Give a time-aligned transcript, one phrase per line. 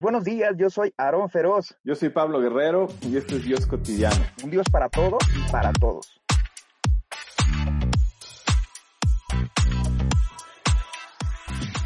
[0.00, 1.76] Buenos días, yo soy Aarón Feroz.
[1.82, 4.24] Yo soy Pablo Guerrero y este es Dios Cotidiano.
[4.44, 6.17] Un Dios para todos y para todos.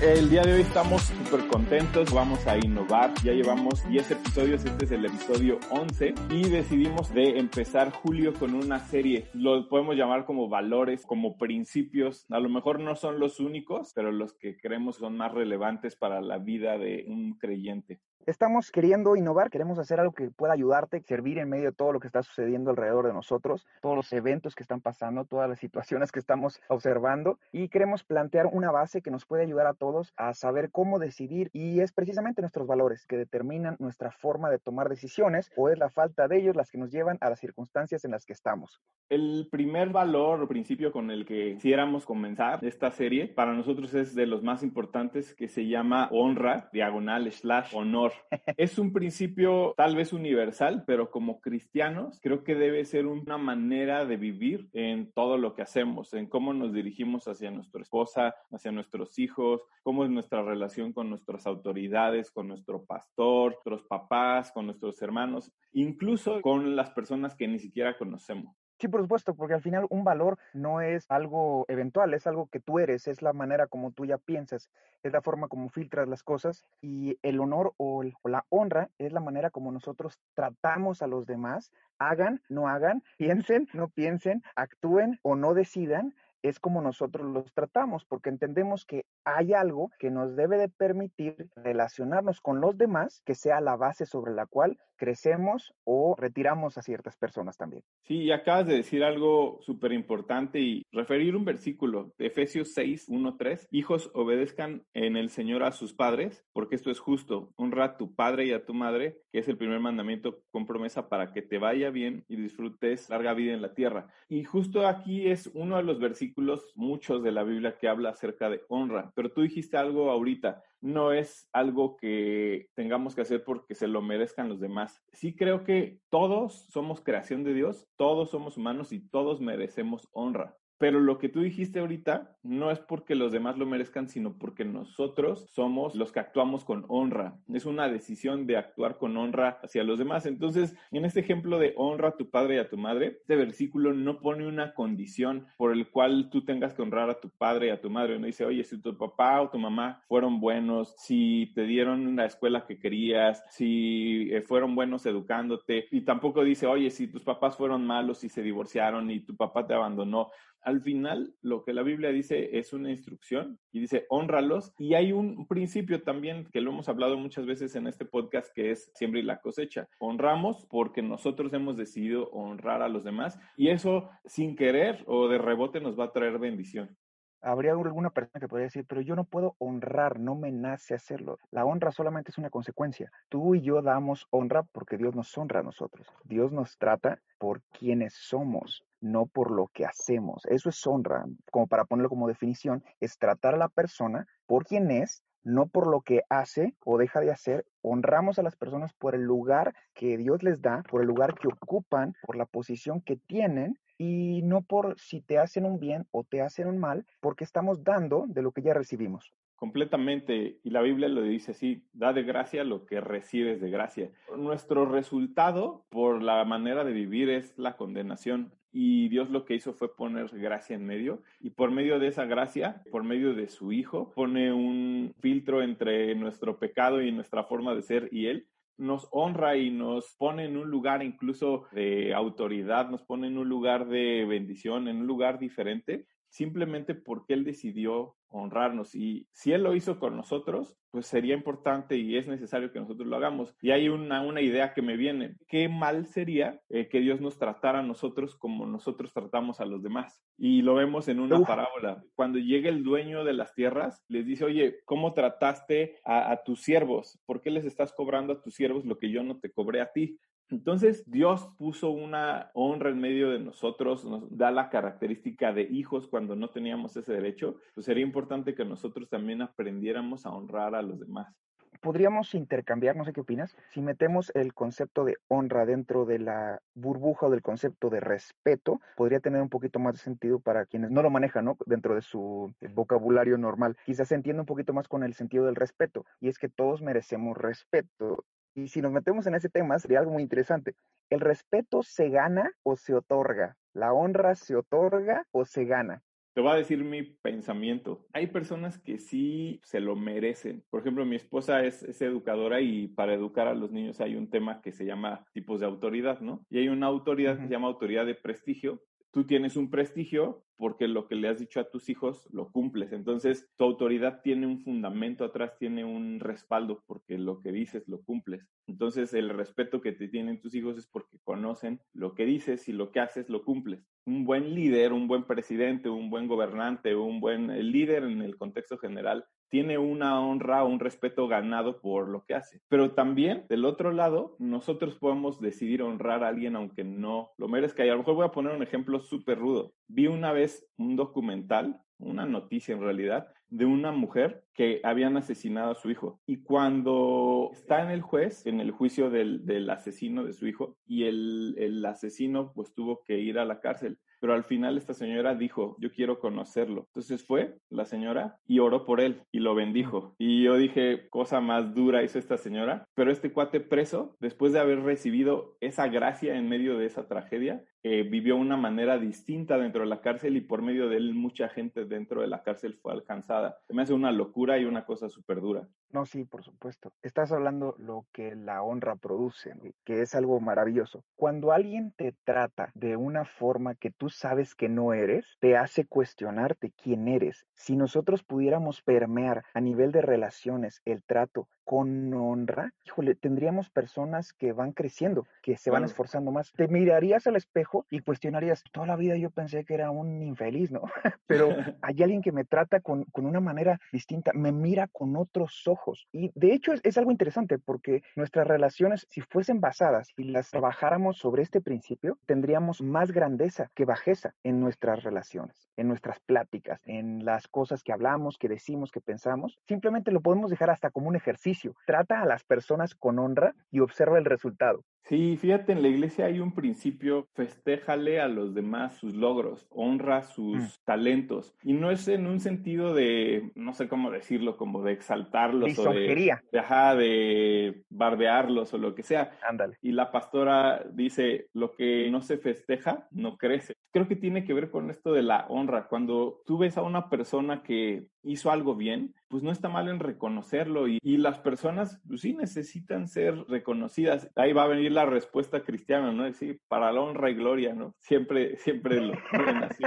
[0.03, 4.85] El día de hoy estamos súper contentos, vamos a innovar, ya llevamos 10 episodios, este
[4.85, 10.25] es el episodio 11 y decidimos de empezar julio con una serie, lo podemos llamar
[10.25, 14.97] como valores, como principios, a lo mejor no son los únicos, pero los que creemos
[14.97, 18.01] son más relevantes para la vida de un creyente.
[18.25, 21.99] Estamos queriendo innovar, queremos hacer algo que pueda ayudarte, servir en medio de todo lo
[21.99, 26.13] que está sucediendo alrededor de nosotros, todos los eventos que están pasando, todas las situaciones
[26.13, 30.35] que estamos observando y queremos plantear una base que nos puede ayudar a todos a
[30.35, 35.51] saber cómo decidir y es precisamente nuestros valores que determinan nuestra forma de tomar decisiones
[35.57, 38.25] o es la falta de ellos las que nos llevan a las circunstancias en las
[38.25, 38.81] que estamos.
[39.09, 44.15] El primer valor o principio con el que quisiéramos comenzar esta serie para nosotros es
[44.15, 48.12] de los más importantes que se llama honra, diagonal, slash, honor
[48.57, 54.05] es un principio tal vez universal, pero como cristianos creo que debe ser una manera
[54.05, 58.73] de vivir en todo lo que hacemos, en cómo nos dirigimos hacia nuestra esposa, hacia
[58.73, 64.67] nuestros hijos, cómo es nuestra relación con nuestras autoridades, con nuestro pastor, nuestros papás, con
[64.67, 68.62] nuestros hermanos, incluso con las personas que ni siquiera conocemos.
[68.83, 72.59] Sí, por supuesto, porque al final un valor no es algo eventual, es algo que
[72.59, 74.73] tú eres, es la manera como tú ya piensas,
[75.05, 79.13] es la forma como filtras las cosas y el honor o, o la honra es
[79.13, 81.71] la manera como nosotros tratamos a los demás,
[82.01, 88.05] hagan, no hagan, piensen, no piensen, actúen o no decidan, es como nosotros los tratamos,
[88.05, 93.35] porque entendemos que hay algo que nos debe de permitir relacionarnos con los demás, que
[93.35, 97.83] sea la base sobre la cual crecemos o retiramos a ciertas personas también.
[98.03, 103.07] Sí, y acabas de decir algo súper importante y referir un versículo de Efesios 6,
[103.09, 103.67] 1, 3.
[103.73, 107.53] Hijos, obedezcan en el Señor a sus padres, porque esto es justo.
[107.57, 111.09] Honra a tu padre y a tu madre, que es el primer mandamiento con promesa
[111.09, 114.07] para que te vaya bien y disfrutes larga vida en la tierra.
[114.29, 116.32] Y justo aquí es uno de los versículos,
[116.75, 119.13] muchos de la Biblia, que habla acerca de honra.
[119.15, 124.03] Pero tú dijiste algo ahorita no es algo que tengamos que hacer porque se lo
[124.03, 125.01] merezcan los demás.
[125.13, 130.57] Sí creo que todos somos creación de Dios, todos somos humanos y todos merecemos honra.
[130.83, 134.65] Pero lo que tú dijiste ahorita no es porque los demás lo merezcan, sino porque
[134.65, 137.39] nosotros somos los que actuamos con honra.
[137.55, 140.27] Es una decisión de actuar con honra hacia los demás.
[140.27, 143.93] Entonces, en este ejemplo de honra a tu padre y a tu madre, este versículo
[143.93, 147.71] no pone una condición por el cual tú tengas que honrar a tu padre y
[147.71, 148.19] a tu madre.
[148.19, 152.25] No dice, oye, si tu papá o tu mamá fueron buenos, si te dieron la
[152.25, 155.87] escuela que querías, si eh, fueron buenos educándote.
[155.93, 159.65] Y tampoco dice, oye, si tus papás fueron malos y se divorciaron y tu papá
[159.65, 164.73] te abandonó al final lo que la Biblia dice es una instrucción y dice honralos
[164.79, 168.71] y hay un principio también que lo hemos hablado muchas veces en este podcast que
[168.71, 169.89] es siempre la cosecha.
[169.99, 175.39] Honramos porque nosotros hemos decidido honrar a los demás y eso sin querer o de
[175.39, 176.97] rebote nos va a traer bendición.
[177.43, 181.39] Habría alguna persona que podría decir, pero yo no puedo honrar, no me nace hacerlo.
[181.51, 183.11] La honra solamente es una consecuencia.
[183.29, 186.07] Tú y yo damos honra porque Dios nos honra a nosotros.
[186.25, 190.47] Dios nos trata por quienes somos no por lo que hacemos.
[190.47, 194.91] Eso es honra, como para ponerlo como definición, es tratar a la persona por quien
[194.91, 197.65] es, no por lo que hace o deja de hacer.
[197.81, 201.49] Honramos a las personas por el lugar que Dios les da, por el lugar que
[201.49, 206.25] ocupan, por la posición que tienen y no por si te hacen un bien o
[206.25, 209.33] te hacen un mal, porque estamos dando de lo que ya recibimos
[209.63, 214.11] completamente, y la Biblia lo dice así, da de gracia lo que recibes de gracia.
[214.37, 218.53] Nuestro resultado por la manera de vivir es la condenación.
[218.73, 221.23] Y Dios lo que hizo fue poner gracia en medio.
[221.41, 226.15] Y por medio de esa gracia, por medio de su Hijo, pone un filtro entre
[226.15, 228.49] nuestro pecado y nuestra forma de ser y Él
[228.79, 233.49] nos honra y nos pone en un lugar incluso de autoridad, nos pone en un
[233.49, 238.95] lugar de bendición, en un lugar diferente, simplemente porque Él decidió honrarnos.
[238.95, 243.07] Y si Él lo hizo con nosotros, pues sería importante y es necesario que nosotros
[243.07, 243.55] lo hagamos.
[243.61, 247.39] Y hay una, una idea que me viene, qué mal sería eh, que Dios nos
[247.39, 250.23] tratara a nosotros como nosotros tratamos a los demás.
[250.39, 252.03] Y lo vemos en una parábola.
[252.15, 256.63] Cuando llega el dueño de las tierras, les dice, oye, ¿cómo trataste a, a tus
[256.63, 257.21] siervos?
[257.27, 259.93] ¿Por qué les estás cobrando a tus siervos lo que yo no te cobré a
[259.93, 260.19] ti?
[260.53, 266.07] Entonces Dios puso una honra en medio de nosotros, nos da la característica de hijos
[266.07, 270.83] cuando no teníamos ese derecho, pues sería importante que nosotros también aprendiéramos a honrar a
[270.83, 271.35] los demás.
[271.81, 276.61] Podríamos intercambiar, no sé qué opinas, si metemos el concepto de honra dentro de la
[276.75, 280.91] burbuja o del concepto de respeto, podría tener un poquito más de sentido para quienes
[280.91, 281.57] no lo manejan, ¿no?
[281.65, 283.79] Dentro de su vocabulario normal.
[283.87, 286.83] Quizás se entienda un poquito más con el sentido del respeto, y es que todos
[286.83, 290.75] merecemos respeto y si nos metemos en ese tema, sería algo muy interesante.
[291.11, 293.57] ¿El respeto se gana o se otorga?
[293.73, 296.03] ¿La honra se otorga o se gana?
[296.35, 298.07] Te voy a decir mi pensamiento.
[298.15, 300.65] Hay personas que sí se lo merecen.
[300.71, 304.63] Por ejemplo, mi esposa es, educadora y para educar a los niños hay un tema
[304.63, 306.47] que se llama tipos de autoridad, ¿no?
[306.49, 308.83] Y hay una autoridad que se llama autoridad de prestigio.
[309.13, 312.93] Tú tienes un prestigio porque lo que le has dicho a tus hijos lo cumples.
[312.93, 318.01] Entonces, tu autoridad tiene un fundamento atrás, tiene un respaldo, porque lo que dices lo
[318.03, 318.49] cumples.
[318.67, 322.73] Entonces, el respeto que te tienen tus hijos es porque conocen lo que dices y
[322.73, 323.85] lo que haces lo cumples.
[324.07, 328.79] Un buen líder, un buen presidente, un buen gobernante, un buen líder en el contexto
[328.79, 332.63] general tiene una honra, un respeto ganado por lo que hace.
[332.71, 337.85] Pero también, del otro lado, nosotros podemos decidir honrar a alguien aunque no lo merezca.
[337.85, 339.75] Y a lo mejor voy a poner un ejemplo súper rudo.
[339.89, 345.73] Vi una vez un documental, una noticia en realidad, de una mujer que habían asesinado
[345.73, 346.23] a su hijo.
[346.25, 350.79] Y cuando está en el juez, en el juicio del, del asesino de su hijo,
[350.87, 354.95] y el, el asesino pues tuvo que ir a la cárcel pero al final esta
[354.95, 356.85] señora dijo, yo quiero conocerlo.
[356.91, 360.15] Entonces fue la señora y oró por él y lo bendijo.
[360.17, 364.61] Y yo dije, cosa más dura hizo esta señora, pero este cuate preso, después de
[364.61, 369.83] haber recibido esa gracia en medio de esa tragedia, eh, vivió una manera distinta dentro
[369.83, 372.93] de la cárcel y por medio de él mucha gente dentro de la cárcel fue
[372.93, 373.59] alcanzada.
[373.71, 375.67] Me hace una locura y una cosa súper dura.
[375.93, 376.93] No, sí, por supuesto.
[377.03, 379.55] Estás hablando lo que la honra produce,
[379.85, 381.05] que es algo maravilloso.
[381.17, 385.85] Cuando alguien te trata de una forma que tú sabes que no eres, te hace
[385.85, 387.47] cuestionarte quién eres.
[387.53, 394.33] Si nosotros pudiéramos permear a nivel de relaciones el trato con honra, híjole, tendríamos personas
[394.33, 396.53] que van creciendo, que se van esforzando más.
[396.53, 400.73] Te mirarías al espejo y cuestionarías, toda la vida yo pensé que era un infeliz,
[400.73, 400.83] ¿no?
[401.27, 401.49] Pero
[401.83, 405.82] hay alguien que me trata con, una manera distinta, me mira con otros ojos.
[406.13, 411.19] Y de hecho es, algo interesante porque nuestras relaciones, si fuesen basadas y las trabajáramos
[411.19, 417.25] sobre este principio, tendríamos más grandeza que bajeza en nuestras relaciones, en nuestras pláticas, en
[417.25, 419.59] las cosas que hablamos, que decimos, que pensamos.
[419.67, 421.43] Simplemente lo podemos dejar hasta como un ejercicio
[421.87, 424.85] Trata a las personas con honra y observa el resultado.
[425.05, 430.23] Sí, fíjate, en la iglesia hay un principio, festéjale a los demás sus logros, honra
[430.23, 430.85] sus mm.
[430.85, 431.55] talentos.
[431.65, 436.37] Y no es en un sentido de, no sé cómo decirlo, como de exaltarlos de,
[436.53, 439.33] de, de bardearlos o lo que sea.
[439.49, 439.77] Ándale.
[439.83, 443.75] Y la pastora dice, lo que no se festeja, no crece.
[443.93, 445.87] Creo que tiene que ver con esto de la honra.
[445.89, 450.01] Cuando tú ves a una persona que hizo algo bien, pues no está mal en
[450.01, 450.89] reconocerlo.
[450.89, 454.31] Y, y las personas, pues sí, necesitan ser reconocidas.
[454.37, 456.25] Ahí va a venir la respuesta cristiana, ¿no?
[456.25, 457.95] Decir, para la honra y gloria, ¿no?
[457.99, 459.85] Siempre, siempre lo ven así.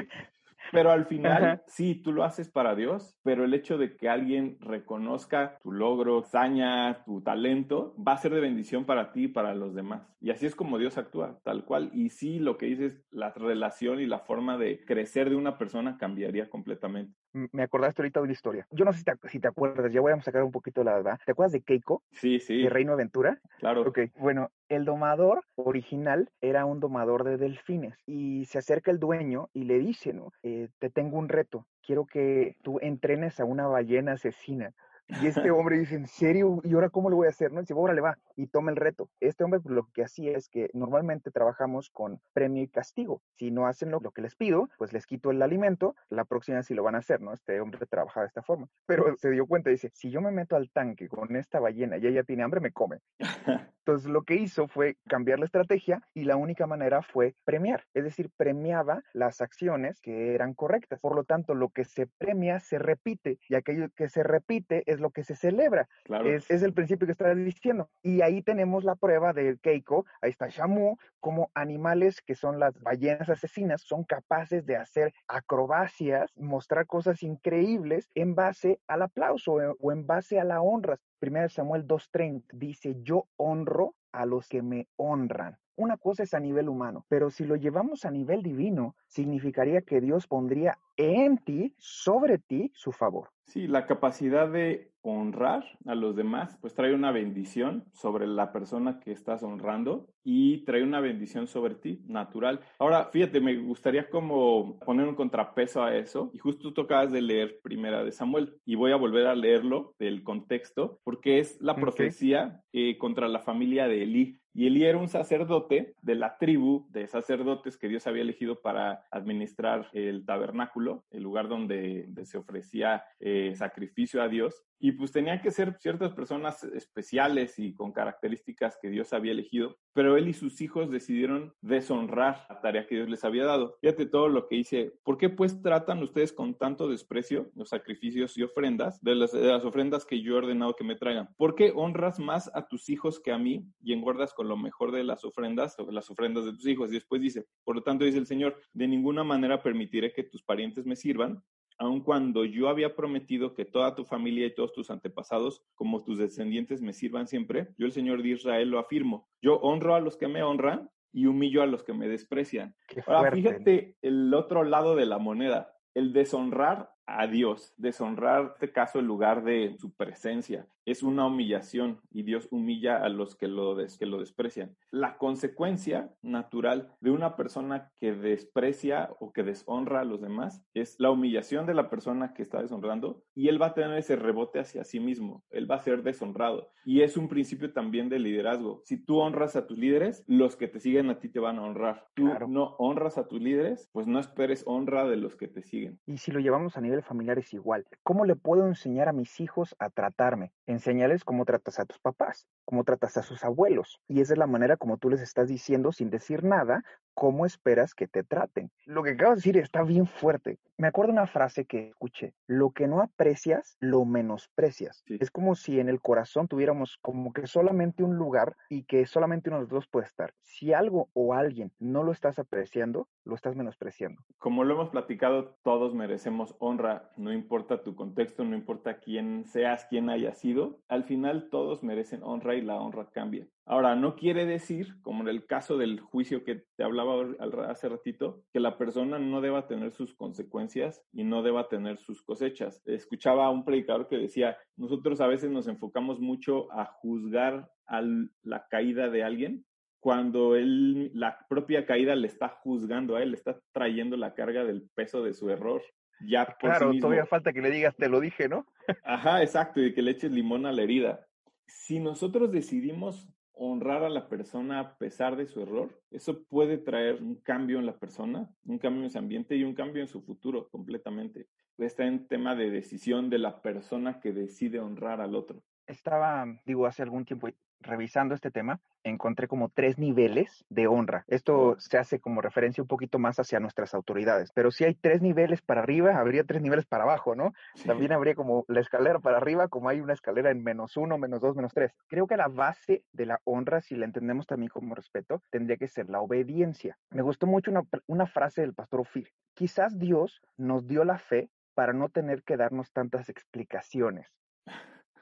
[0.75, 4.57] Pero al final, sí, tú lo haces para Dios, pero el hecho de que alguien
[4.59, 9.55] reconozca tu logro, hazaña, tu talento, va a ser de bendición para ti y para
[9.55, 10.07] los demás.
[10.19, 11.91] Y así es como Dios actúa, tal cual.
[11.93, 15.97] Y sí, lo que dices, la relación y la forma de crecer de una persona
[15.97, 17.13] cambiaría completamente.
[17.33, 18.67] Me acordaste ahorita de una historia.
[18.71, 20.95] Yo no sé si te, si te acuerdas, ya voy a sacar un poquito la
[20.95, 21.19] verdad.
[21.25, 22.01] ¿Te acuerdas de Keiko?
[22.11, 22.63] Sí, sí.
[22.63, 23.39] De Reino Aventura.
[23.59, 23.81] Claro.
[23.81, 29.49] Ok, bueno, el domador original era un domador de delfines y se acerca el dueño
[29.53, 30.31] y le dice, ¿no?
[30.43, 34.73] Eh, te tengo un reto, quiero que tú entrenes a una ballena asesina.
[35.07, 36.61] Y este hombre dice, ¿en serio?
[36.63, 37.51] ¿Y ahora cómo lo voy a hacer?
[37.51, 39.09] No, dice, le va y toma el reto.
[39.19, 43.21] Este hombre pues, lo que hacía es que normalmente trabajamos con premio y castigo.
[43.35, 46.73] Si no hacen lo, que les pido, pues les quito el alimento, la próxima sí
[46.73, 47.33] lo van a hacer, ¿no?
[47.33, 48.67] Este hombre trabaja de esta forma.
[48.85, 52.07] Pero se dio cuenta, dice, si yo me meto al tanque con esta ballena y
[52.07, 52.99] ella tiene hambre, me come.
[53.85, 57.83] Entonces lo que hizo fue cambiar la estrategia y la única manera fue premiar.
[57.93, 60.99] Es decir, premiaba las acciones que eran correctas.
[60.99, 64.94] Por lo tanto, lo que se premia se repite y aquello que se repite es
[64.95, 65.87] es lo que se celebra.
[66.23, 67.89] Es, el principio que estás diciendo.
[68.01, 72.79] Y ahí tenemos la prueba de Keiko, ahí está Shamu, como animales que son las
[72.81, 79.75] ballenas asesinas, son capaces de hacer acrobacias, mostrar cosas increíbles en base al aplauso eh,
[79.79, 80.97] o en base a la honra.
[81.19, 85.57] Primero Samuel 2.30 dice, yo honro a los que me honran.
[85.77, 90.01] Una cosa es a nivel humano, pero si lo llevamos a nivel divino, significaría que
[90.01, 93.29] Dios pondría en ti, sobre ti, su favor.
[93.45, 98.99] Sí, la capacidad de honrar a los demás, pues trae una bendición sobre la persona
[98.99, 102.59] que estás honrando y trae una bendición sobre ti, natural.
[102.79, 107.21] Ahora, fíjate, me gustaría como poner un contrapeso a eso y justo tú acabas de
[107.21, 111.75] leer Primera de Samuel y voy a volver a leerlo del contexto porque es la
[111.75, 114.39] profecía eh, contra la familia de Elí.
[114.57, 119.03] Y Elí era un sacerdote de la tribu de sacerdotes que Dios había elegido para
[119.11, 124.63] administrar el tabernáculo, el lugar donde, se ofrecía eh, sacrificio a Dios.
[124.85, 129.79] Y pues tenían que ser ciertas personas especiales y con características que Dios había elegido,
[129.93, 133.79] pero él y sus hijos decidieron deshonrar la tarea que Dios les había dado.
[133.81, 138.37] Fíjate todo lo que dice, ¿por qué pues tratan ustedes con tanto desprecio los sacrificios
[138.37, 139.33] y ofrendas de las,
[139.65, 141.33] ofrendas que yo he ordenado que me traigan?
[141.35, 144.91] ¿Por qué honras más a tus hijos que a mí y engordas con lo mejor
[144.91, 146.91] de las ofrendas o las ofrendas de tus hijos?
[146.91, 150.43] Y después dice, por lo tanto dice el Señor, de ninguna manera permitiré que tus
[150.43, 151.41] parientes me sirvan,
[151.77, 156.17] aun cuando yo había prometido que toda tu familia y todos tus antepasados, como tus
[156.17, 159.27] descendientes, me sirvan siempre, yo el Señor de Israel lo afirmo.
[159.41, 162.75] Yo honro a los que me honran y humillo a los que me desprecian.
[163.07, 168.99] Ahora, fíjate el otro lado de la moneda, el deshonrar a Dios, deshonrar, este caso,
[168.99, 170.67] el lugar de su presencia.
[170.85, 174.75] Es una humillación y Dios humilla a los que lo, que lo desprecian.
[174.91, 180.95] La consecuencia natural de una persona que desprecia o que deshonra a los demás es
[180.99, 184.59] la humillación de la persona que está deshonrando y él va a tener ese rebote
[184.59, 185.43] hacia sí mismo.
[185.49, 186.69] Él va a ser deshonrado.
[186.85, 188.81] Y es un principio también de liderazgo.
[188.85, 191.63] Si tú honras a tus líderes, los que te siguen a ti te van a
[191.63, 192.05] honrar.
[192.13, 195.99] Tú no honras a tus líderes, pues no esperes honra de los que te siguen.
[196.05, 197.85] Y si lo llevamos a nivel familiar es igual.
[198.03, 200.51] ¿Cómo le puedo enseñar a mis hijos a tratarme?
[200.65, 204.01] Enseñales cómo tratas a tus papás, cómo tratas a sus abuelos.
[204.07, 206.83] Y esa es la manera como tú les estás diciendo sin decir nada,
[207.15, 208.71] cómo esperas que te traten.
[208.85, 210.59] Lo que acabas de decir está bien fuerte.
[210.77, 215.03] Me acuerdo una frase que escuché, lo que no aprecias, lo menosprecias.
[215.07, 219.49] Es como si en el corazón tuviéramos como que solamente un lugar y que solamente
[219.49, 220.33] uno de los dos puede estar.
[220.41, 224.21] Si algo o alguien no lo estás apreciando, lo estás menospreciando.
[224.37, 226.84] Como lo hemos platicado, todos merecemos honra,
[227.17, 232.23] no importa tu contexto, no importa quién seas, quién haya sido, al final todos merecen
[232.23, 233.47] honra y la honra cambia.
[233.67, 237.25] Ahora, no quiere decir, como en el caso del juicio que te hablaba
[237.67, 242.21] hace ratito, que la persona no deba tener sus consecuencias y no deba tener sus
[242.21, 242.81] cosechas.
[242.85, 248.01] Escuchaba a un predicador que decía, nosotros a veces nos enfocamos mucho a juzgar a
[248.43, 249.65] la caída de alguien,
[250.05, 254.63] cuando él, la propia caída le está juzgando a él, le está trayendo la carga
[254.63, 255.81] del peso de su error.
[256.21, 258.65] Ya por claro, todavía falta que le digas, te lo dije, ¿no?
[259.03, 261.27] Ajá, exacto, y que le eches limón a la herida.
[261.67, 267.21] Si nosotros decidimos honrar a la persona a pesar de su error, eso puede traer
[267.21, 270.21] un cambio en la persona, un cambio en su ambiente y un cambio en su
[270.21, 271.47] futuro completamente.
[271.77, 275.63] Está en tema de decisión de la persona que decide honrar al otro.
[275.87, 277.47] Estaba, digo, hace algún tiempo
[277.79, 281.23] revisando este tema, encontré como tres niveles de honra.
[281.27, 285.21] Esto se hace como referencia un poquito más hacia nuestras autoridades, pero si hay tres
[285.21, 287.53] niveles para arriba, habría tres niveles para abajo, ¿no?
[287.85, 291.41] También habría como la escalera para arriba, como hay una escalera en menos uno, menos
[291.41, 291.91] dos, menos tres.
[292.07, 295.87] Creo que la base de la honra, si la entendemos también como respeto, tendría que
[295.87, 296.97] ser la obediencia.
[297.11, 299.29] Me gustó mucho una, una frase del pastor Ofir.
[299.53, 304.27] Quizás Dios nos dio la fe para no tener que darnos tantas explicaciones.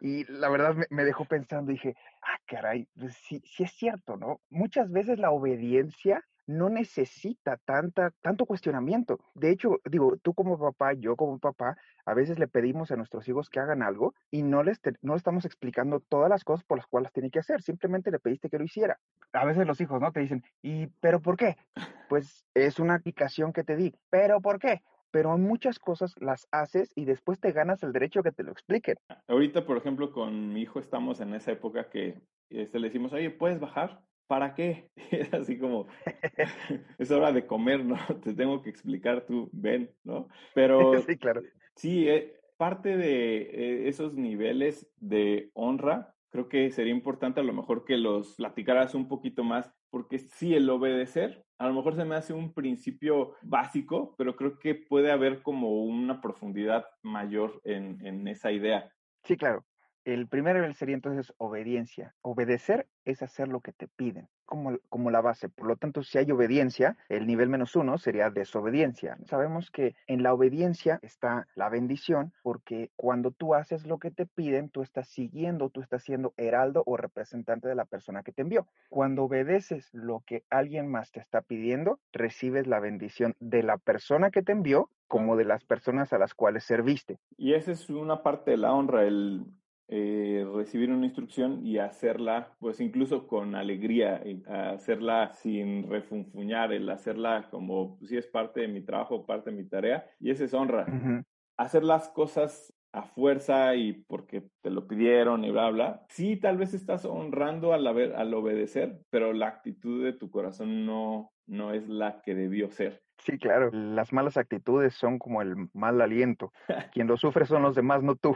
[0.01, 4.41] Y la verdad me, dejó pensando, dije, ah, caray, pues sí, sí es cierto, ¿no?
[4.49, 9.19] Muchas veces la obediencia no necesita tanta, tanto cuestionamiento.
[9.33, 13.27] De hecho, digo, tú como papá, yo como papá, a veces le pedimos a nuestros
[13.29, 16.87] hijos que hagan algo y no les no estamos explicando todas las cosas por las
[16.87, 18.99] cuales tienen que hacer, simplemente le pediste que lo hiciera.
[19.31, 20.11] A veces los hijos, ¿no?
[20.11, 21.57] Te dicen, ¿y pero por qué?
[22.09, 24.83] Pues es una aplicación que te di, ¿pero por qué?
[25.13, 28.51] Pero muchas cosas las haces y después te ganas el derecho a que te lo
[28.51, 28.95] expliquen.
[29.27, 33.29] Ahorita, por ejemplo, con mi hijo estamos en esa época que este, le decimos, oye,
[33.29, 34.01] ¿puedes bajar?
[34.25, 34.89] ¿Para qué?
[35.11, 35.85] Es así como,
[36.97, 37.95] es hora de comer, ¿no?
[38.23, 40.27] Te tengo que explicar tú, ven, ¿no?
[40.55, 41.43] Pero sí, claro.
[41.75, 47.53] Sí, eh, parte de eh, esos niveles de honra, creo que sería importante a lo
[47.53, 52.03] mejor que los platicaras un poquito más, porque sí, el obedecer a lo mejor se
[52.03, 58.27] me hace un principio básico, pero creo que puede haber como una profundidad mayor en,
[58.27, 58.91] esa idea.
[59.23, 59.63] Sí, claro.
[60.05, 62.13] El primero sería entonces obediencia.
[62.21, 65.47] Obedecer es hacer lo que te piden, como, como la base.
[65.47, 69.17] Por lo tanto, si hay obediencia, el nivel menos uno sería desobediencia.
[69.25, 74.25] Sabemos que en la obediencia está la bendición, porque cuando tú haces lo que te
[74.25, 78.41] piden, tú estás siguiendo, tú estás siendo heraldo o representante de la persona que te
[78.41, 78.67] envió.
[78.89, 84.31] Cuando obedeces lo que alguien más te está pidiendo, recibes la bendición de la persona
[84.31, 87.19] que te envió como de las personas a las cuales serviste.
[87.37, 89.45] Y esa es una parte de la honra, el
[89.95, 97.47] eh, recibir una instrucción y hacerla, pues incluso con alegría, hacerla sin refunfuñar, el hacerla
[97.51, 100.87] como si es parte de mi trabajo, parte de mi tarea, y esa es honra.
[101.57, 106.05] Hacer las cosas a fuerza y porque te lo pidieron y bla, bla.
[106.09, 111.31] Sí, tal vez estás honrando al, al obedecer, pero la actitud de tu corazón no,
[111.45, 113.03] no es la que debió ser.
[113.25, 113.69] Sí, claro.
[113.71, 116.51] Las malas actitudes son como el mal aliento.
[116.93, 118.35] Quien lo sufre son los demás, no tú.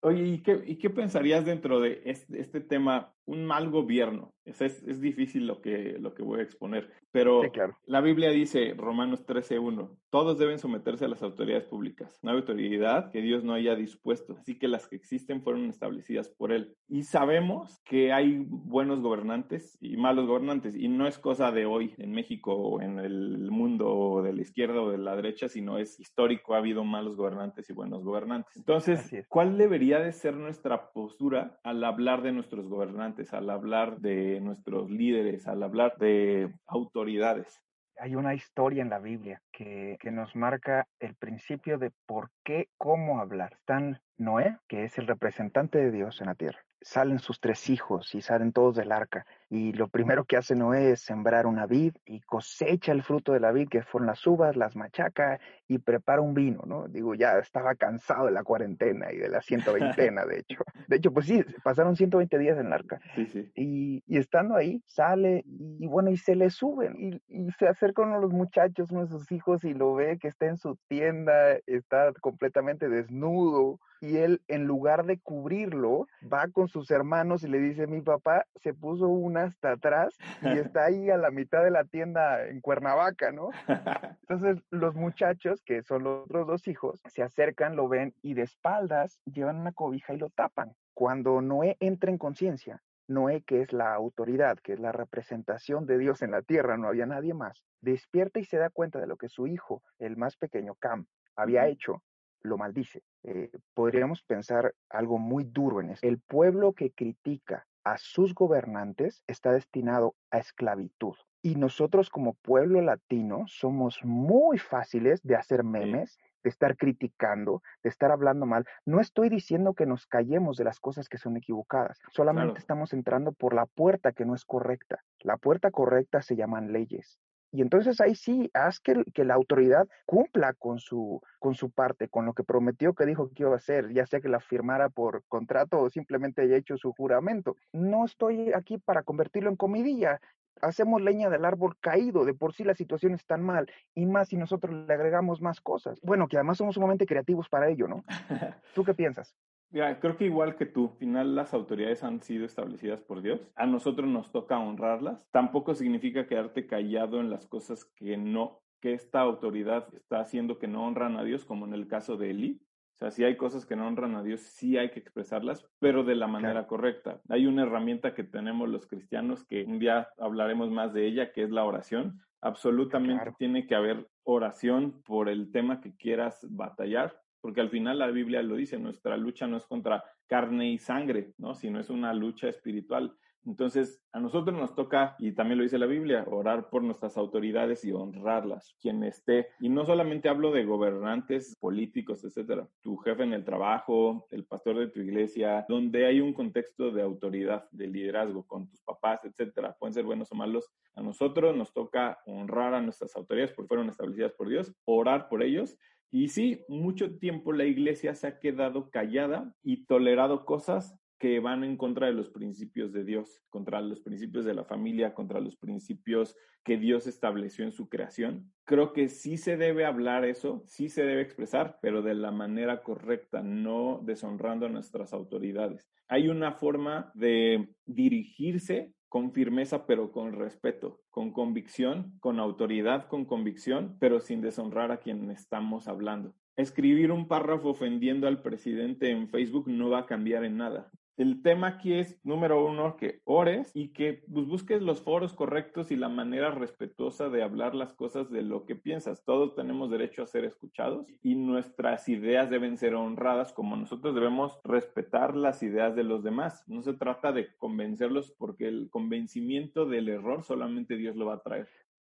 [0.00, 4.32] Oye, ¿y qué, ¿y qué pensarías dentro de este, este tema un mal gobierno.
[4.44, 7.42] Es, es, difícil lo que, lo que voy a exponer, pero
[7.86, 13.10] la Biblia dice, Romanos 13.1, todos deben someterse a las autoridades públicas, no hay autoridad
[13.10, 16.76] que Dios no haya dispuesto, así que las que existen fueron establecidas por Él.
[16.88, 21.92] Y sabemos que hay buenos gobernantes y malos gobernantes, y no es cosa de hoy
[21.98, 25.98] en México o en el mundo de la izquierda o de la derecha, sino es
[25.98, 28.56] histórico, ha habido malos gobernantes y buenos gobernantes.
[28.56, 33.15] Entonces, ¿cuál debería de ser nuestra postura al hablar de nuestros gobernantes?
[33.32, 37.60] Al hablar de nuestros líderes, al hablar de autoridades.
[37.98, 42.68] Hay una historia en la Biblia que, que nos marca el principio de por qué,
[42.76, 43.54] cómo hablar.
[43.54, 48.14] Están Noé, que es el representante de Dios en la tierra salen sus tres hijos
[48.14, 49.26] y salen todos del arca.
[49.48, 53.40] Y lo primero que hace Noé es sembrar una vid y cosecha el fruto de
[53.40, 56.88] la vid, que fueron las uvas, las machaca y prepara un vino, ¿no?
[56.88, 60.64] Digo, ya estaba cansado de la cuarentena y de la ciento veintena, de hecho.
[60.88, 63.00] De hecho, pues sí, pasaron 120 días en el arca.
[63.14, 63.50] Sí, sí.
[63.54, 68.12] Y, y, estando ahí, sale y bueno, y se le suben y, y se acercan
[68.12, 71.56] a los muchachos, uno de sus hijos, y lo ve que está en su tienda,
[71.66, 77.58] está completamente desnudo y él en lugar de cubrirlo va con sus hermanos y le
[77.58, 81.70] dice mi papá se puso una hasta atrás y está ahí a la mitad de
[81.70, 83.50] la tienda en Cuernavaca, ¿no?
[84.22, 88.42] Entonces los muchachos, que son los otros dos hijos, se acercan, lo ven y de
[88.42, 90.74] espaldas llevan una cobija y lo tapan.
[90.94, 95.98] Cuando Noé entra en conciencia, Noé, que es la autoridad, que es la representación de
[95.98, 99.16] Dios en la tierra, no había nadie más, despierta y se da cuenta de lo
[99.16, 101.06] que su hijo, el más pequeño, Cam,
[101.36, 102.02] había hecho
[102.46, 103.02] lo maldice.
[103.24, 106.06] Eh, podríamos pensar algo muy duro en eso.
[106.06, 111.14] El pueblo que critica a sus gobernantes está destinado a esclavitud.
[111.42, 117.88] Y nosotros como pueblo latino somos muy fáciles de hacer memes, de estar criticando, de
[117.88, 118.66] estar hablando mal.
[118.84, 123.30] No estoy diciendo que nos callemos de las cosas que son equivocadas, solamente estamos entrando
[123.30, 125.04] por la puerta que no es correcta.
[125.20, 127.20] La puerta correcta se llaman leyes.
[127.56, 132.06] Y entonces ahí sí, haz que, que, la autoridad cumpla con su, con su parte,
[132.06, 134.90] con lo que prometió que dijo que iba a hacer, ya sea que la firmara
[134.90, 137.56] por contrato o simplemente haya hecho su juramento.
[137.72, 140.20] No estoy aquí para convertirlo en comidilla.
[140.60, 144.28] Hacemos leña del árbol caído, de por sí la situación es tan mal, y más
[144.28, 145.98] si nosotros le agregamos más cosas.
[146.02, 148.04] Bueno, que además somos sumamente creativos para ello, ¿no?
[148.74, 149.34] ¿Tú qué piensas?
[149.70, 153.40] Ya, creo que igual que tú, al final las autoridades han sido establecidas por Dios.
[153.56, 155.26] A nosotros nos toca honrarlas.
[155.32, 160.68] Tampoco significa quedarte callado en las cosas que no, que esta autoridad está haciendo que
[160.68, 162.60] no honran a Dios, como en el caso de Eli.
[162.94, 166.02] O sea, si hay cosas que no honran a Dios, sí hay que expresarlas, pero
[166.02, 167.20] de la manera correcta.
[167.28, 171.42] Hay una herramienta que tenemos los cristianos que un día hablaremos más de ella, que
[171.42, 172.22] es la oración.
[172.40, 178.10] Absolutamente tiene que haber oración por el tema que quieras batallar porque al final la
[178.10, 181.54] Biblia lo dice, nuestra lucha no es contra carne y sangre, ¿no?
[181.54, 183.16] Sino es una lucha espiritual.
[183.46, 187.84] Entonces, a nosotros nos toca, y también lo dice la Biblia, orar por nuestras autoridades
[187.84, 189.48] y honrarlas, quien esté.
[189.60, 194.78] Y no solamente hablo de gobernantes políticos, etcétera, tu jefe en el trabajo, el pastor
[194.78, 199.76] de tu iglesia, donde hay un contexto de autoridad, de liderazgo con tus papás, etcétera,
[199.78, 200.68] pueden ser buenos o malos.
[200.96, 205.44] A nosotros nos toca honrar a nuestras autoridades porque fueron establecidas por Dios, orar por
[205.44, 205.76] ellos
[206.10, 211.64] y sí, mucho tiempo la iglesia se ha quedado callada y tolerado cosas que van
[211.64, 215.56] en contra de los principios de Dios, contra los principios de la familia, contra los
[215.56, 218.52] principios que Dios estableció en su creación.
[218.64, 222.82] Creo que sí se debe hablar eso, sí se debe expresar, pero de la manera
[222.82, 225.88] correcta, no deshonrando a nuestras autoridades.
[226.08, 233.24] Hay una forma de dirigirse con firmeza, pero con respeto, con convicción, con autoridad, con
[233.24, 236.34] convicción, pero sin deshonrar a quien estamos hablando.
[236.54, 240.90] escribir un párrafo ofendiendo al presidente en Facebook no va a cambiar en nada.
[241.16, 245.90] El tema aquí es, número uno, que ores y que pues, busques los foros correctos
[245.90, 249.24] y la manera respetuosa de hablar las cosas de lo que piensas.
[249.24, 254.60] Todos tenemos derecho a ser escuchados y nuestras ideas deben ser honradas como nosotros debemos
[254.62, 256.64] respetar las ideas de los demás.
[256.66, 261.42] No se trata de convencerlos porque el convencimiento del error solamente Dios lo va a
[261.42, 261.68] traer.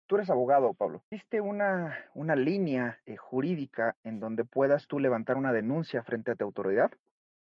[0.07, 1.03] Tú eres abogado, Pablo.
[1.11, 6.35] ¿Existe una, una línea eh, jurídica en donde puedas tú levantar una denuncia frente a
[6.35, 6.91] tu autoridad?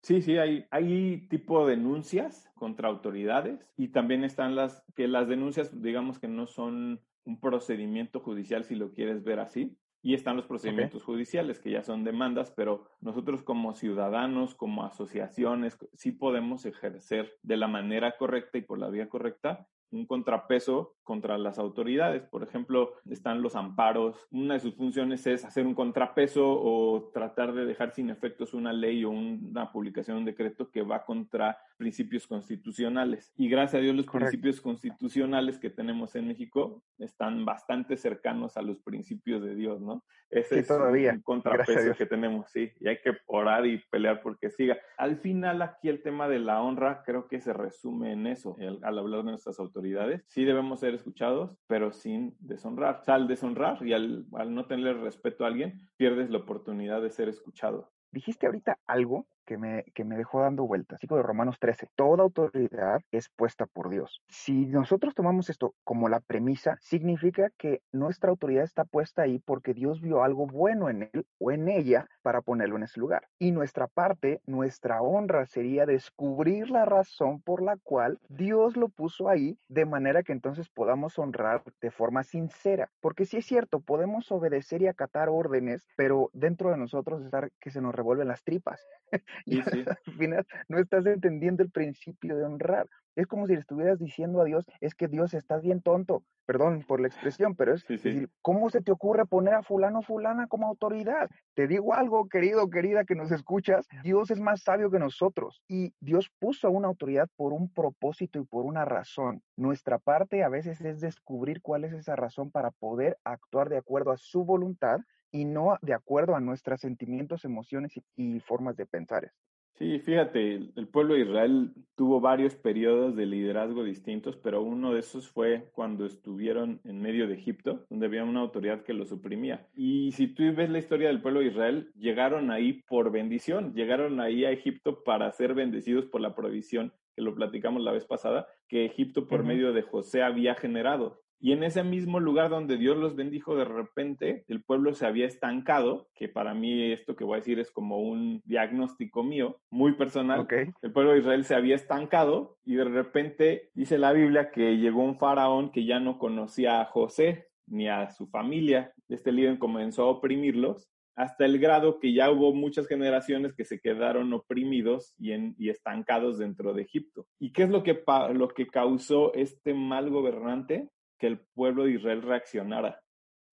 [0.02, 5.28] Sí, sí, hay, hay tipo de denuncias contra autoridades y también están las que las
[5.28, 9.78] denuncias, digamos que no son un procedimiento judicial si lo quieres ver así.
[10.04, 15.78] Y están los procedimientos judiciales, que ya son demandas, pero nosotros como ciudadanos, como asociaciones,
[15.94, 21.36] sí podemos ejercer de la manera correcta y por la vía correcta un contrapeso contra
[21.38, 22.22] las autoridades.
[22.22, 24.26] Por ejemplo, están los amparos.
[24.30, 28.72] Una de sus funciones es hacer un contrapeso o tratar de dejar sin efectos una
[28.72, 33.32] ley o una publicación, un decreto que va contra principios constitucionales.
[33.36, 38.62] Y gracias a Dios los principios constitucionales que tenemos en México están bastante cercanos a
[38.62, 40.04] los principios de Dios, ¿no?
[40.30, 41.12] Ese es todavía.
[41.12, 42.70] un contrapeso que tenemos, sí.
[42.80, 44.78] Y hay que orar y pelear porque siga.
[44.96, 48.98] Al final aquí el tema de la honra creo que se resume en eso, al
[48.98, 49.81] hablar de nuestras autoridades.
[50.26, 53.02] Sí debemos ser escuchados, pero sin deshonrar.
[53.06, 57.10] O al deshonrar y al, al no tener respeto a alguien, pierdes la oportunidad de
[57.10, 57.92] ser escuchado.
[58.10, 60.98] Dijiste ahorita algo que me, que me dejó dando vueltas.
[60.98, 61.88] Chico de Romanos 13.
[61.94, 64.22] Toda autoridad es puesta por Dios.
[64.26, 69.74] Si nosotros tomamos esto como la premisa, significa que nuestra autoridad está puesta ahí porque
[69.74, 73.28] Dios vio algo bueno en él o en ella para ponerlo en ese lugar.
[73.38, 79.28] Y nuestra parte, nuestra honra sería descubrir la razón por la cual Dios lo puso
[79.28, 82.90] ahí de manera que entonces podamos honrar de forma sincera.
[83.02, 87.70] Porque si es cierto, podemos obedecer y acatar órdenes, pero dentro de nosotros estar que
[87.70, 88.86] se nos revuelven las tripas.
[89.44, 89.64] Y al
[90.18, 92.88] final no estás entendiendo el principio de honrar.
[93.14, 96.82] Es como si le estuvieras diciendo a Dios, es que Dios estás bien tonto, perdón
[96.88, 100.66] por la expresión, pero es decir, ¿cómo se te ocurre poner a fulano fulana como
[100.66, 101.28] autoridad?
[101.54, 105.94] Te digo algo, querido, querida, que nos escuchas, Dios es más sabio que nosotros y
[106.00, 109.42] Dios puso a una autoridad por un propósito y por una razón.
[109.56, 114.10] Nuestra parte a veces es descubrir cuál es esa razón para poder actuar de acuerdo
[114.10, 115.00] a su voluntad
[115.32, 119.32] y no de acuerdo a nuestros sentimientos, emociones y, formas de pensar.
[119.74, 125.00] Sí, fíjate, el pueblo de Israel tuvo varios periodos de liderazgo distintos, pero uno de
[125.00, 129.66] esos fue cuando estuvieron en medio de Egipto, donde había una autoridad que los suprimía.
[129.74, 134.20] Y si tú ves la historia del pueblo de Israel, llegaron ahí por bendición, llegaron
[134.20, 138.46] ahí a Egipto para ser bendecidos por la provisión, que lo platicamos la vez pasada,
[138.68, 141.21] que Egipto por medio de José había generado.
[141.44, 145.26] Y en ese mismo lugar donde Dios los bendijo, de repente el pueblo se había
[145.26, 149.94] estancado, que para mí esto que voy a decir es como un diagnóstico mío, muy
[149.94, 150.46] personal.
[150.82, 155.02] El pueblo de Israel se había estancado y de repente dice la Biblia que llegó
[155.02, 158.92] un faraón que ya no conocía a José ni a su familia.
[159.08, 163.80] Este líder comenzó a oprimirlos hasta el grado que ya hubo muchas generaciones que se
[163.80, 167.26] quedaron oprimidos y, y estancados dentro de Egipto.
[167.40, 168.00] ¿Y qué es lo que,
[168.32, 170.88] lo que causó este mal gobernante?
[171.22, 173.00] Que el pueblo de Israel reaccionara.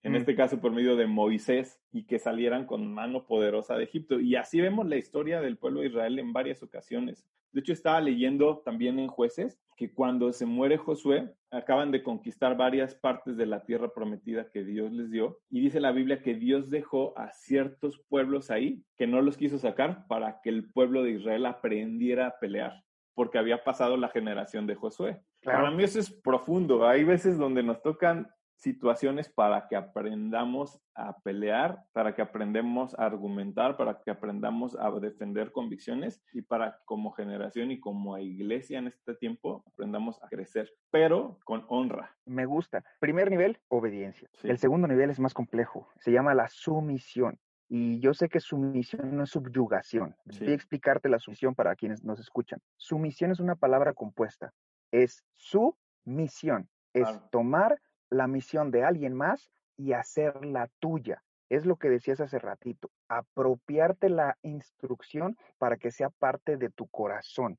[0.02, 0.16] En mm.
[0.16, 4.20] este caso por medio de Moisés y que salieran con mano poderosa de Egipto.
[4.20, 7.30] Y así vemos la historia del pueblo de Israel en varias ocasiones.
[7.52, 12.58] De hecho, estaba leyendo también en jueces que cuando se muere Josué, acaban de conquistar
[12.58, 15.38] varias partes de la tierra prometida que Dios les dio.
[15.52, 19.60] Y dice la Biblia que Dios dejó a ciertos pueblos ahí que no los quiso
[19.60, 22.84] sacar para que el pueblo de Israel aprendiera a pelear
[23.20, 25.22] porque había pasado la generación de Josué.
[25.44, 26.88] Para mí eso es profundo.
[26.88, 33.06] Hay veces donde nos tocan situaciones para que aprendamos a pelear, para que aprendamos a
[33.06, 38.88] argumentar, para que aprendamos a defender convicciones y para como generación y como iglesia en
[38.88, 42.16] este tiempo aprendamos a crecer, pero con honra.
[42.26, 42.84] Me gusta.
[43.00, 44.30] Primer nivel, obediencia.
[44.44, 45.88] El segundo nivel es más complejo.
[46.00, 47.40] Se llama la sumisión.
[47.72, 50.16] Y yo sé que sumisión no es subyugación.
[50.26, 52.60] Voy a explicarte la sumisión para quienes nos escuchan.
[52.78, 54.52] Sumisión es una palabra compuesta.
[54.92, 56.70] Es su misión.
[56.94, 61.24] Es tomar la misión de alguien más y hacerla tuya.
[61.50, 62.92] Es lo que decías hace ratito.
[63.08, 67.58] Apropiarte la instrucción para que sea parte de tu corazón.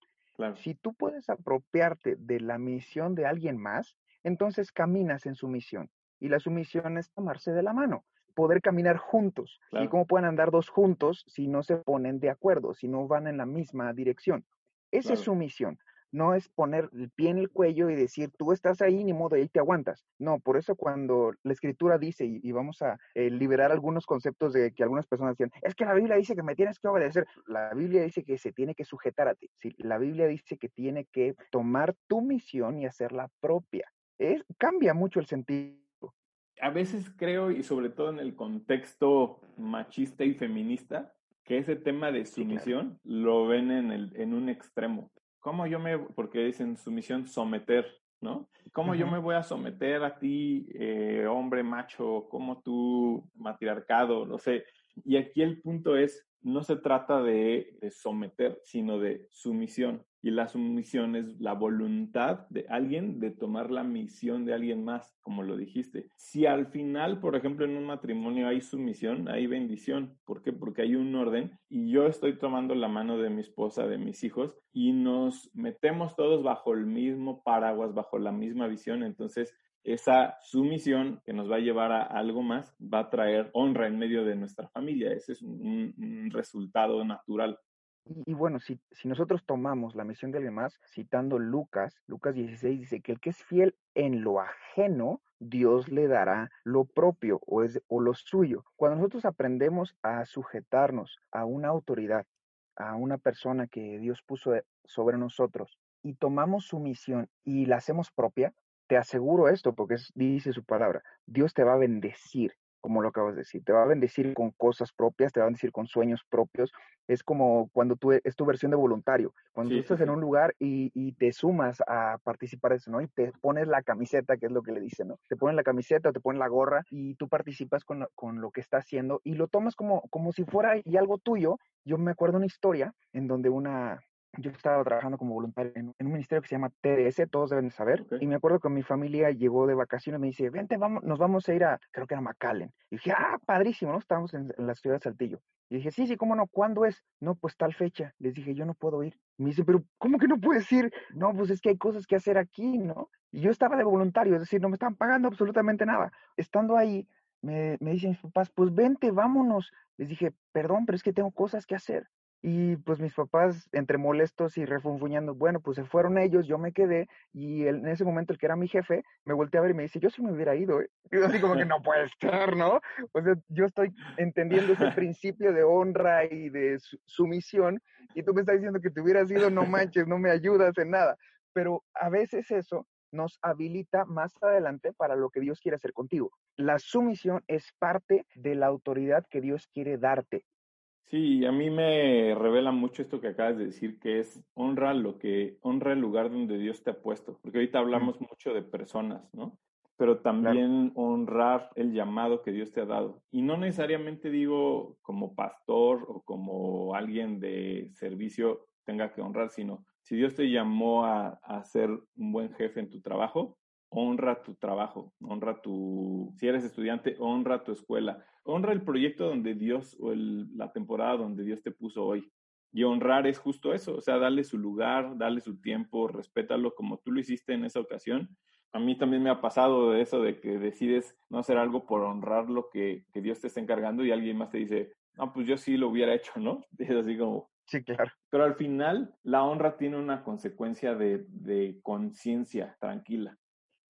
[0.56, 5.90] Si tú puedes apropiarte de la misión de alguien más, entonces caminas en su misión.
[6.18, 8.04] Y la sumisión es tomarse de la mano
[8.40, 9.60] poder caminar juntos.
[9.70, 13.26] ¿Y cómo pueden andar dos juntos si no se ponen de acuerdo, si no van
[13.26, 14.46] en la misma dirección?
[14.90, 15.78] Esa es su misión.
[16.12, 19.36] No es poner el pie en el cuello y decir, tú estás ahí, ni modo,
[19.36, 20.04] ahí te aguantas.
[20.18, 24.72] No, por eso cuando la escritura dice, y, vamos a eh, liberar algunos conceptos de
[24.72, 27.26] que algunas personas decían, es que la Biblia dice que me tienes que obedecer.
[27.46, 29.50] La Biblia dice que se tiene que sujetar a ti.
[29.54, 29.74] ¿sí?
[29.78, 33.90] La Biblia dice que tiene que tomar tu misión y hacerla propia.
[34.18, 35.80] Es, cambia mucho el sentido.
[36.60, 42.12] A veces creo, y sobre todo en el contexto machista y feminista, que ese tema
[42.12, 45.10] de sumisión lo ven en, el, en un extremo.
[45.40, 47.86] ¿Cómo yo me, porque dicen sumisión, someter,
[48.20, 48.48] ¿no?
[48.72, 54.38] ¿Cómo yo me voy a someter a ti, eh, hombre macho, como tú, matriarcado, no
[54.38, 54.64] sé?
[55.04, 60.04] Y aquí el punto es, no se trata de, someter, sino de sumisión.
[60.22, 65.16] Y la sumisión es la voluntad de alguien de tomar la misión de alguien más,
[65.22, 66.10] como lo dijiste.
[66.16, 70.18] Si al final, por ejemplo, en un matrimonio hay sumisión, hay bendición.
[70.24, 70.52] ¿Por qué?
[70.52, 74.22] Porque hay un orden y yo estoy tomando la mano de mi esposa, de mis
[74.24, 79.02] hijos, y nos metemos todos bajo el mismo paraguas, bajo la misma visión.
[79.02, 79.54] Entonces,
[79.84, 83.98] esa sumisión que nos va a llevar a algo más va a traer honra en
[83.98, 85.12] medio de nuestra familia.
[85.12, 87.58] Ese es un, resultado natural.
[88.26, 92.80] Y, bueno, si, si, nosotros tomamos la misión de alguien más, citando Lucas, Lucas 16
[92.80, 97.62] dice que el que es fiel en lo ajeno, Dios le dará lo propio o,
[97.62, 98.64] es, o lo suyo.
[98.74, 102.26] Cuando nosotros aprendemos a sujetarnos a una autoridad,
[102.74, 108.10] a una persona que Dios puso sobre nosotros, y tomamos su misión y la hacemos
[108.10, 108.52] propia,
[108.88, 113.34] te aseguro esto porque dice su palabra, Dios te va a bendecir, como lo acabas
[113.34, 116.24] de decir, te va a bendecir con cosas propias, te va a bendecir con sueños
[116.28, 116.72] propios.
[117.06, 120.54] Es como cuando tú, es tu versión de voluntario, cuando tú estás en un lugar
[120.58, 123.00] y, te sumas a participar de eso, ¿no?
[123.00, 125.18] Y te pones la camiseta, que es lo que le dicen, ¿no?
[125.28, 128.60] Te pones la camiseta te pones la gorra y tú participas con, con lo que
[128.60, 131.58] está haciendo y lo tomas como, como si fuera y algo tuyo.
[131.84, 134.00] Yo me acuerdo una historia en donde una,
[134.38, 137.70] yo estaba trabajando como voluntario en, un ministerio que se llama TDS, todos deben de
[137.72, 141.02] saber, y me acuerdo que mi familia llegó de vacaciones y me dice, vente, vamos,
[141.02, 142.72] nos vamos a ir a, creo que era McAllen.
[142.90, 143.98] Y dije, ah, padrísimo, ¿no?
[143.98, 145.40] Estábamos en, la ciudad de Saltillo.
[145.68, 146.46] Y dije, sí, sí, ¿cómo no?
[146.46, 147.04] ¿Cuándo es?
[147.20, 148.12] No, pues tal fecha.
[148.18, 149.16] Les dije, yo no puedo ir.
[149.36, 150.92] me dice, pero ¿cómo que no puedes ir?
[151.14, 153.08] No, pues es que hay cosas que hacer aquí, ¿no?
[153.30, 156.12] Y yo estaba de voluntario, es decir, no me estaban pagando absolutamente nada.
[156.36, 157.06] Estando ahí,
[157.42, 159.70] me, me dicen mis papás, pues vente, vámonos.
[159.96, 162.08] Les dije, perdón, pero es que tengo cosas que hacer.
[162.42, 166.72] Y pues mis papás, entre molestos y refunfuñando, bueno, pues se fueron ellos, yo me
[166.72, 169.74] quedé y en ese momento el que era mi jefe me volteó a ver y
[169.74, 170.80] me dice, yo sí me hubiera ido.
[170.80, 170.88] ¿eh?
[171.10, 172.80] Y yo así como que no puede ser, ¿no?
[173.12, 177.82] O sea, yo estoy entendiendo ese principio de honra y de sumisión
[178.14, 180.90] y tú me estás diciendo que te hubieras ido, no manches, no me ayudas en
[180.90, 181.16] nada.
[181.52, 186.30] Pero a veces eso nos habilita más adelante para lo que Dios quiere hacer contigo.
[186.56, 190.44] La sumisión es parte de la autoridad que Dios quiere darte.
[191.06, 195.18] Sí, a mí me revela mucho esto que acabas de decir, que es honra lo
[195.18, 199.22] que, honra el lugar donde Dios te ha puesto, porque ahorita hablamos mucho de personas,
[199.34, 199.58] ¿no?
[199.96, 203.22] Pero también honrar el llamado que Dios te ha dado.
[203.30, 209.84] Y no necesariamente digo como pastor o como alguien de servicio tenga que honrar, sino
[210.02, 213.59] si Dios te llamó a, a ser un buen jefe en tu trabajo,
[213.90, 219.54] honra tu trabajo, honra tu, si eres estudiante, honra tu escuela, honra el proyecto donde
[219.54, 222.30] Dios o la temporada donde Dios te puso hoy.
[222.72, 226.98] Y honrar es justo eso, o sea, darle su lugar, darle su tiempo, respétalo como
[226.98, 228.28] tú lo hiciste en esa ocasión.
[228.72, 232.02] A mí también me ha pasado de eso de que decides no hacer algo por
[232.02, 235.56] honrar lo que, Dios te está encargando y alguien más te dice, no, pues yo
[235.56, 236.64] sí lo hubiera hecho, ¿no?
[236.78, 238.10] Es así como, Sí, claro.
[238.30, 243.39] Pero al final, la honra tiene una consecuencia de, de conciencia tranquila.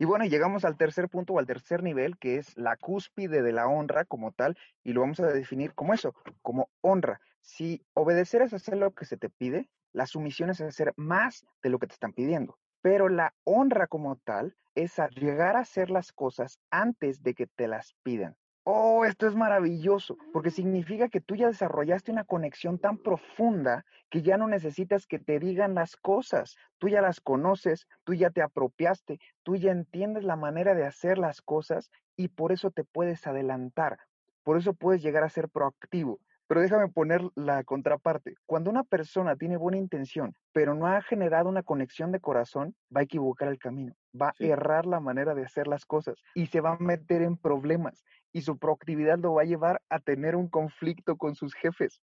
[0.01, 3.51] Y bueno, llegamos al tercer punto o al tercer nivel, que es la cúspide de
[3.51, 7.19] la honra como tal, y lo vamos a definir como eso, como honra.
[7.41, 11.69] Si obedecer es hacer lo que se te pide, la sumisión es hacer más de
[11.69, 12.57] lo que te están pidiendo.
[12.81, 17.67] Pero la honra como tal es llegar a hacer las cosas antes de que te
[17.67, 18.37] las pidan.
[18.71, 24.21] Oh, esto es maravilloso, porque significa que tú ya desarrollaste una conexión tan profunda que
[24.21, 26.55] ya no necesitas que te digan las cosas.
[26.77, 31.17] Tú ya las conoces, tú ya te apropiaste, tú ya entiendes la manera de hacer
[31.17, 33.97] las cosas y por eso te puedes adelantar.
[34.43, 36.19] Por eso puedes llegar a ser proactivo.
[36.49, 38.33] Pero déjame poner la contraparte.
[38.47, 43.01] Cuando una persona tiene buena intención, pero no ha generado una conexión de corazón, va
[43.01, 46.59] a equivocar el camino, va a errar la manera de hacer las cosas y se
[46.59, 50.49] va a meter en problemas y su proactividad lo va a llevar a tener un
[50.49, 52.01] conflicto con sus jefes,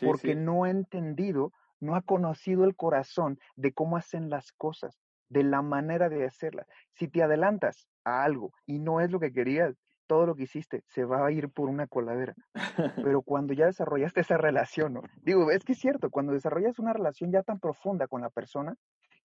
[0.00, 5.44] porque no ha entendido, no ha conocido el corazón de cómo hacen las cosas, de
[5.44, 6.66] la manera de hacerlas.
[6.94, 9.76] Si te adelantas a algo y no es lo que querías,
[10.12, 12.34] todo lo que hiciste se va a ir por una coladera.
[13.08, 15.02] Pero cuando ya desarrollaste esa relación, ¿no?
[15.22, 18.76] Digo, es que es cierto, cuando desarrollas una relación ya tan profunda con la persona,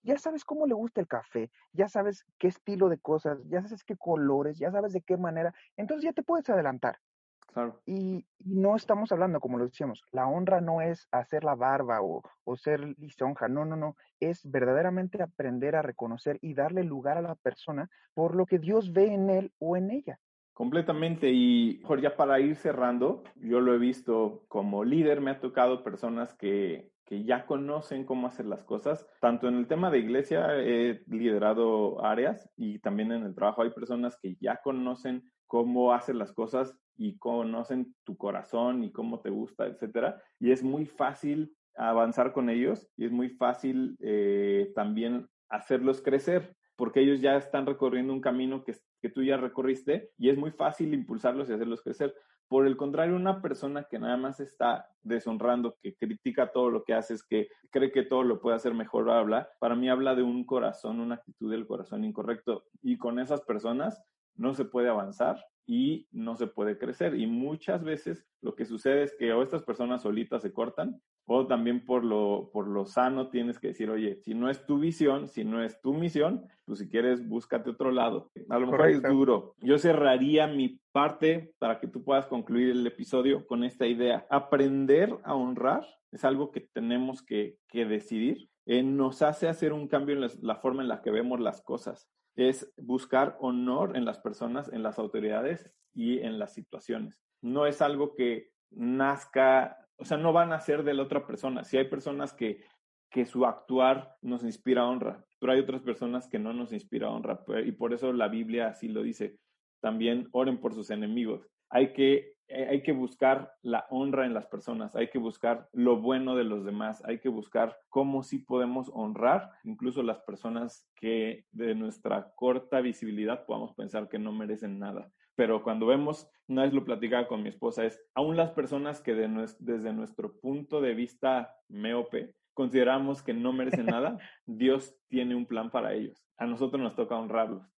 [0.02, 3.84] ya sabes cómo le gusta el café, ya sabes qué estilo de cosas, ya sabes
[3.84, 7.00] qué colores, ya sabes de qué manera, entonces ya te puedes adelantar.
[7.48, 7.82] Claro.
[7.86, 12.24] Y, no estamos hablando, como lo decíamos, la honra no es hacer la barba o,
[12.46, 17.22] o ser lisonja, no, no, no, es verdaderamente aprender a reconocer y darle lugar a
[17.22, 20.18] la persona por lo que Dios ve en él o en ella.
[20.58, 21.30] Completamente.
[21.32, 25.84] Y Jorge, ya para ir cerrando, yo lo he visto como líder, me ha tocado
[25.84, 29.06] personas que, que ya conocen cómo hacer las cosas.
[29.22, 33.70] Tanto en el tema de iglesia he liderado áreas y también en el trabajo hay
[33.70, 39.30] personas que ya conocen cómo hacer las cosas y conocen tu corazón y cómo te
[39.30, 40.20] gusta, etcétera.
[40.40, 46.58] Y es muy fácil avanzar con ellos y es muy fácil eh, también hacerlos crecer
[46.78, 50.52] porque ellos ya están recorriendo un camino que, que tú ya recorriste y es muy
[50.52, 52.16] fácil impulsarlos y hacerlos crecer.
[52.48, 56.94] Por el contrario, una persona que nada más está deshonrando, que critica todo lo que
[56.94, 60.46] haces, que cree que todo lo puede hacer mejor, habla, para mí habla de un
[60.46, 62.64] corazón, una actitud del corazón incorrecto.
[62.82, 64.02] Y con esas personas
[64.38, 67.16] no se puede avanzar y no se puede crecer.
[67.16, 71.46] Y muchas veces lo que sucede es que o estas personas solitas se cortan o
[71.46, 75.28] también por lo, por lo sano tienes que decir, oye, si no es tu visión,
[75.28, 78.32] si no es tu misión, pues si quieres, búscate otro lado.
[78.50, 79.54] A lo mejor es duro.
[79.60, 84.26] Yo cerraría mi parte para que tú puedas concluir el episodio con esta idea.
[84.30, 88.50] Aprender a honrar es algo que tenemos que, que decidir.
[88.66, 92.10] Eh, nos hace hacer un cambio en la forma en la que vemos las cosas
[92.38, 97.20] es buscar honor en las personas, en las autoridades y en las situaciones.
[97.42, 101.64] No es algo que nazca, o sea, no van a ser de la otra persona.
[101.64, 102.64] Si hay personas que,
[103.10, 107.44] que su actuar nos inspira honra, pero hay otras personas que no nos inspira honra.
[107.66, 109.40] Y por eso la Biblia así lo dice.
[109.82, 111.48] También oren por sus enemigos.
[111.70, 115.98] Hay que eh, hay que buscar la honra en las personas, hay que buscar lo
[115.98, 121.46] bueno de los demás, hay que buscar cómo sí podemos honrar incluso las personas que
[121.52, 125.12] de nuestra corta visibilidad podamos pensar que no merecen nada.
[125.36, 129.14] Pero cuando vemos, una vez lo platicaba con mi esposa, es aún las personas que
[129.14, 135.70] desde nuestro punto de vista meope consideramos que no merecen nada, Dios tiene un plan
[135.70, 136.26] para ellos.
[136.38, 137.70] A nosotros nos toca honrarlos.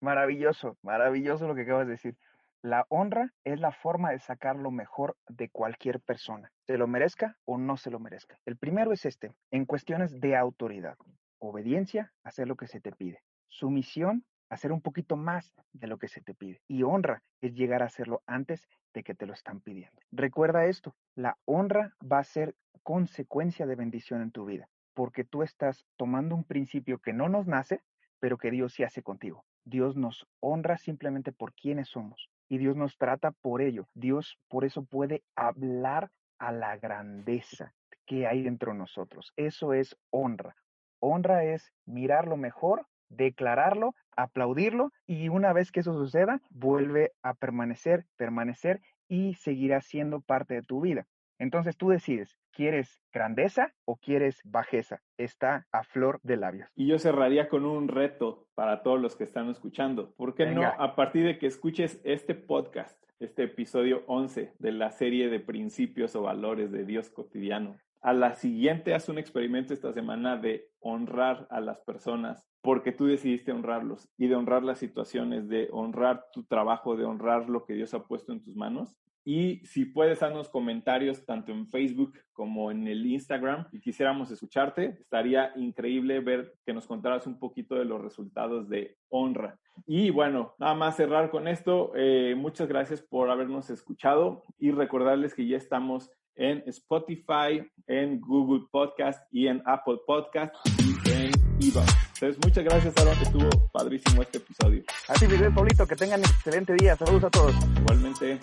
[0.00, 2.16] Maravilloso, maravilloso lo que acabas de decir.
[2.64, 7.36] La honra es la forma de sacar lo mejor de cualquier persona, se lo merezca
[7.44, 8.38] o no se lo merezca.
[8.46, 10.96] El primero es este, en cuestiones de autoridad.
[11.38, 13.20] Obediencia, hacer lo que se te pide.
[13.48, 16.62] Sumisión, hacer un poquito más de lo que se te pide.
[16.66, 20.00] Y honra es llegar a hacerlo antes de que te lo están pidiendo.
[20.10, 25.42] Recuerda esto, la honra va a ser consecuencia de bendición en tu vida, porque tú
[25.42, 27.82] estás tomando un principio que no nos nace,
[28.20, 29.44] pero que Dios sí hace contigo.
[29.66, 33.88] Dios nos honra simplemente por quienes somos y Dios nos trata por ello.
[33.94, 37.74] Dios por eso puede hablar a la grandeza
[38.06, 39.32] que hay dentro de nosotros.
[39.36, 40.54] Eso es honra.
[41.00, 47.34] Honra es mirar lo mejor, declararlo, aplaudirlo y una vez que eso suceda, vuelve a
[47.34, 51.06] permanecer, permanecer y seguirá siendo parte de tu vida.
[51.40, 55.00] Entonces tú decides, ¿quieres grandeza o quieres bajeza?
[55.18, 56.68] Está a flor de labios.
[56.74, 60.14] Y yo cerraría con un reto para todos los que están escuchando.
[60.14, 64.90] ¿Por qué no, a partir de que escuches este podcast, este episodio 11 de la
[64.90, 69.92] serie de principios o valores de Dios cotidiano, a la siguiente haz un experimento esta
[69.92, 75.48] semana de honrar a las personas porque tú decidiste honrarlos y de honrar las situaciones,
[75.48, 79.64] de honrar tu trabajo, de honrar lo que Dios ha puesto en tus manos y
[79.64, 85.52] si puedes darnos comentarios tanto en Facebook como en el Instagram y quisiéramos escucharte, estaría
[85.56, 89.58] increíble ver que nos contaras un poquito de los resultados de honra.
[89.86, 91.92] Y bueno, nada más cerrar con esto.
[91.96, 98.66] Eh, muchas gracias por habernos escuchado y recordarles que ya estamos en Spotify, en Google
[98.70, 101.84] Podcast y en Apple Podcast y en Eva.
[102.14, 104.82] Entonces, muchas gracias, Aaron, que estuvo padrísimo este episodio.
[105.08, 106.96] Así, Miguel Paulito, que tengan un excelente día.
[106.96, 107.54] Saludos a todos.
[107.78, 108.38] Igualmente.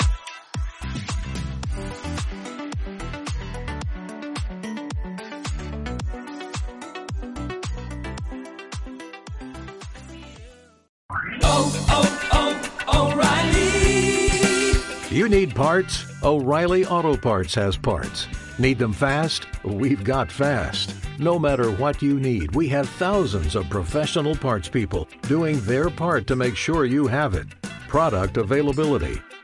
[15.12, 16.06] You need parts?
[16.24, 18.28] O'Reilly Auto Parts has parts.
[18.58, 19.46] Need them fast?
[19.64, 20.96] We've got fast.
[21.20, 26.26] No matter what you need, we have thousands of professional parts people doing their part
[26.28, 27.48] to make sure you have it.
[27.88, 29.22] Product availability.